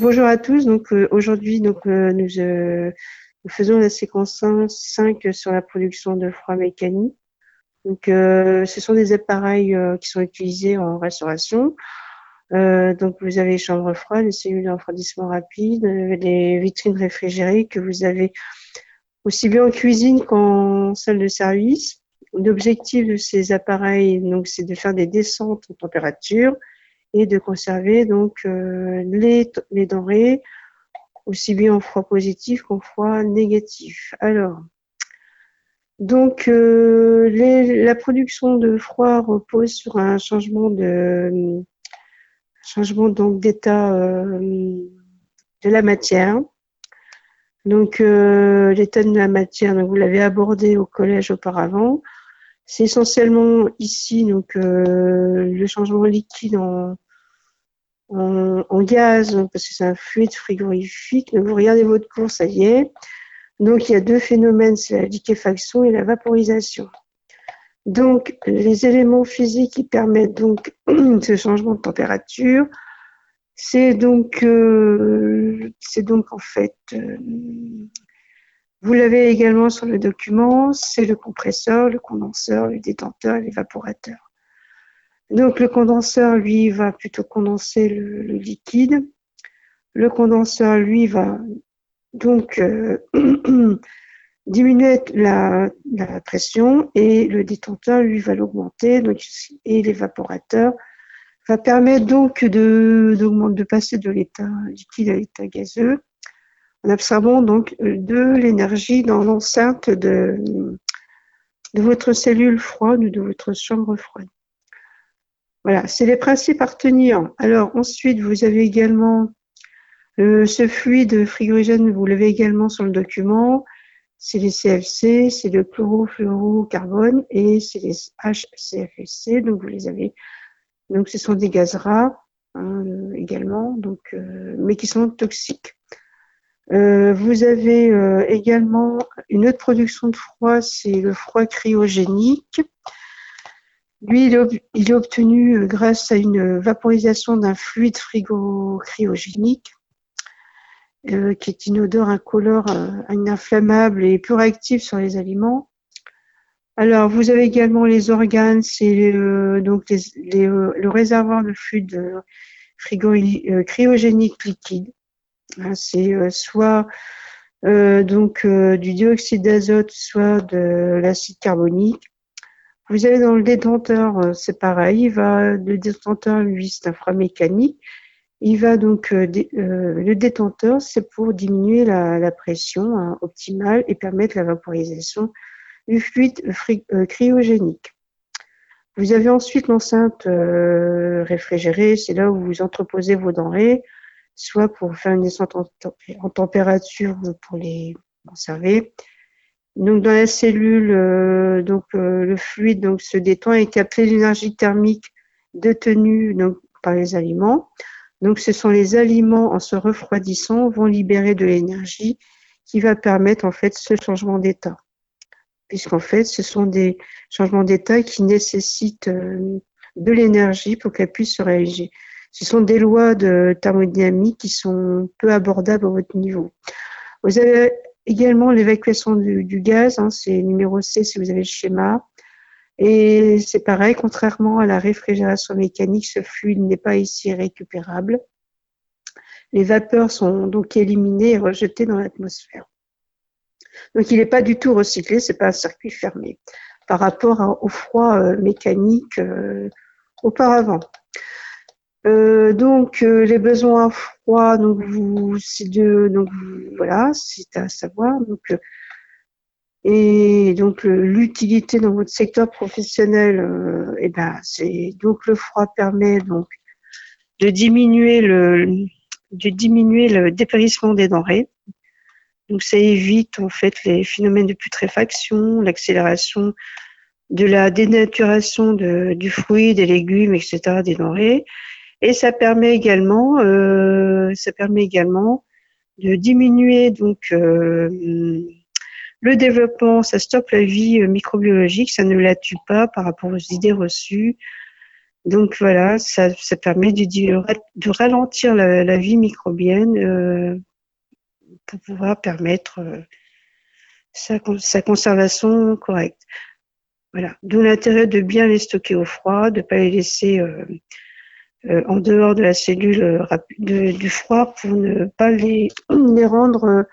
[0.00, 0.64] Bonjour à tous.
[0.64, 2.90] Donc euh, aujourd'hui, donc euh, nous, euh,
[3.44, 7.14] nous, faisons la séquence 5 sur la production de froid mécanique.
[7.84, 11.76] Donc ce sont des appareils qui sont utilisés en restauration.
[12.50, 17.80] donc vous avez les chambres froides, les cellules de refroidissement rapide, les vitrines réfrigérées que
[17.80, 18.32] vous avez
[19.24, 22.02] aussi bien en cuisine qu'en salle de service.
[22.32, 26.56] L'objectif de ces appareils, donc, c'est de faire des descentes en température
[27.12, 30.42] et de conserver donc euh, les, les denrées
[31.26, 34.14] aussi bien en froid positif qu'en froid négatif.
[34.20, 34.58] Alors,
[35.98, 37.28] donc euh,
[37.84, 41.62] la production de froid repose sur un changement de
[42.62, 44.38] changement donc d'état euh,
[45.62, 46.40] de la matière.
[47.66, 52.02] Donc l'état de la matière, donc vous l'avez abordé au collège auparavant.
[52.64, 56.96] C'est essentiellement ici donc le changement liquide en,
[58.10, 61.34] en, gaz, parce que c'est un fluide frigorifique.
[61.34, 62.92] Vous regardez votre cours, ça y est.
[63.60, 66.88] Donc, il y a deux phénomènes, c'est la liquéfaction et la vaporisation.
[67.86, 72.66] Donc, les éléments physiques qui permettent donc ce changement de température,
[73.54, 77.16] c'est donc, euh, c'est donc en fait, euh,
[78.82, 84.29] vous l'avez également sur le document, c'est le compresseur, le condenseur, le détenteur et l'évaporateur.
[85.30, 89.06] Donc le condenseur, lui, va plutôt condenser le, liquide.
[89.94, 91.38] Le condenseur, lui, va
[92.12, 92.98] donc euh,
[94.46, 95.70] diminuer la,
[96.24, 99.02] pression et le détenteur, lui, va l'augmenter.
[99.64, 100.72] Et l'évaporateur
[101.48, 106.00] va permettre donc de, passer de l'état liquide à l'état gazeux
[106.82, 110.38] en absorbant donc de l'énergie dans l'enceinte de
[111.74, 114.26] votre cellule froide ou de votre chambre froide.
[115.64, 117.30] Voilà, c'est les principes à retenir.
[117.38, 119.28] Alors ensuite, vous avez également
[120.18, 123.64] euh, ce fluide frigorigène, vous l'avez également sur le document.
[124.16, 129.42] C'est les CFC, c'est le chlorofluorocarbone et c'est les HCFC.
[129.42, 130.14] Donc vous les avez.
[130.88, 135.76] Donc ce sont des gaz rares hein, euh, également, donc euh, mais qui sont toxiques.
[136.70, 137.90] vous avez
[138.28, 138.98] également
[139.28, 142.60] une autre production de froid, c'est le froid cryogénique.
[144.02, 144.34] Lui, il
[144.88, 149.74] est, obtenu euh, grâce à une vaporisation d'un fluide frigo-cryogénique
[151.10, 152.90] euh, qui est inodore, incolore, euh,
[153.26, 155.68] inflammable et peu réactif sur les aliments.
[156.76, 159.12] Alors, vous avez également les organes, c'est
[159.60, 162.22] donc le réservoir de fluide
[163.66, 164.90] cryogénique liquide.
[165.58, 166.86] Hein, c'est soit
[167.62, 172.10] donc du dioxyde d'azote, soit de l'acide carbonique.
[172.90, 175.02] Vous avez dans le détenteur, euh, c'est pareil.
[175.02, 177.80] Il va, le détenteur, lui, c'est un froid mécanique.
[178.40, 183.94] Il va donc, euh, euh, le détenteur, c'est pour diminuer la, pression hein, optimale et
[183.94, 185.32] permettre la vaporisation
[185.86, 186.42] du fluide
[187.08, 187.92] cryogénique.
[188.96, 193.82] Vous avez ensuite l'enceinte réfrigérée, c'est là où vous entreposez vos denrées,
[194.34, 197.94] soit pour faire une descente en, température ou pour les
[198.26, 198.92] conserver,
[199.76, 204.56] donc dans la cellule, euh, donc euh, le fluide donc se détend et capte l'énergie
[204.56, 205.04] thermique
[205.54, 207.68] détenue donc par les aliments.
[208.20, 212.18] Donc ce sont les aliments en se refroidissant vont libérer de l'énergie
[212.66, 214.76] qui va permettre en fait ce changement d'état.
[215.68, 216.98] Puisqu'en fait, ce sont des
[217.30, 219.60] changements d'état qui nécessitent euh,
[219.96, 221.88] de l'énergie pour qu'elle puisse se réagir.
[222.32, 226.52] Ce sont des lois de thermodynamique qui sont peu abordables à votre niveau.
[227.22, 227.72] Vous avez
[228.10, 232.04] Également l'évacuation du, gaz, hein, c'est numéro C si vous avez le schéma.
[232.76, 238.18] Et c'est pareil, contrairement à la réfrigération mécanique, ce fluide n'est pas ici récupérable.
[239.52, 242.64] Les vapeurs sont donc éliminées et rejetées dans l'atmosphère.
[243.94, 246.40] Donc il n'est pas du tout recyclé, c'est pas un circuit fermé
[246.88, 249.68] par rapport au froid euh, mécanique euh,
[250.24, 250.80] auparavant.
[252.06, 256.28] Euh, donc euh, les besoins froids, donc vous, c'est de, donc
[256.76, 258.20] voilà, c'est à savoir.
[258.26, 258.56] Donc euh,
[259.84, 266.18] et donc l'utilité dans votre secteur professionnel, et eh ben c'est donc le froid permet
[266.20, 266.48] donc
[267.40, 268.86] de diminuer le
[269.32, 271.48] de diminuer le dépérissement des denrées.
[272.50, 276.54] Donc ça évite en fait les phénomènes de putréfaction, l'accélération
[277.30, 281.44] de la dénaturation du fruit, des légumes, etc., des denrées.
[282.02, 285.44] Et ça permet également, euh, ça permet également
[285.98, 287.88] de diminuer donc euh,
[289.20, 293.30] le développement, ça stoppe la vie euh, microbiologique, ça ne la tue pas par rapport
[293.30, 294.38] aux idées reçues
[295.26, 300.58] Donc voilà, ça, ça permet de, ralentir la, vie microbienne euh,
[301.66, 302.80] pour pouvoir permettre
[304.12, 306.22] sa, sa, conservation correcte.
[307.12, 307.36] Voilà.
[307.42, 310.64] D'où l'intérêt de bien les stocker au froid, de ne pas les laisser euh,
[311.68, 313.26] euh, en dehors de la cellule
[313.58, 315.68] de, du froid pour ne pas les,
[316.26, 316.84] rendre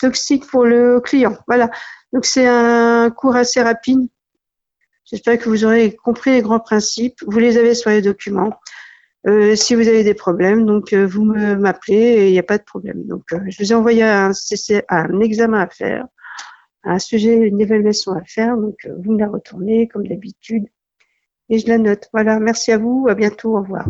[0.00, 1.36] toxiques pour le client.
[1.46, 1.70] Voilà.
[2.12, 4.08] Donc c'est un cours assez rapide
[5.06, 7.22] J'espère que vous aurez compris les grands principes.
[7.26, 8.58] Vous les avez sur les documents.
[9.28, 12.58] Euh, si vous avez des problèmes, donc euh, vous m'appelez et il n'y a pas
[12.58, 13.04] de problème.
[13.04, 14.32] Donc euh, je vous ai envoyé un,
[14.88, 16.06] un examen à faire,
[16.82, 18.56] un sujet, une évaluation à faire.
[18.56, 20.66] Donc vous me la retournez comme d'habitude
[21.50, 22.08] et je la note.
[22.12, 23.86] Voilà, merci à vous, à bientôt, au revoir.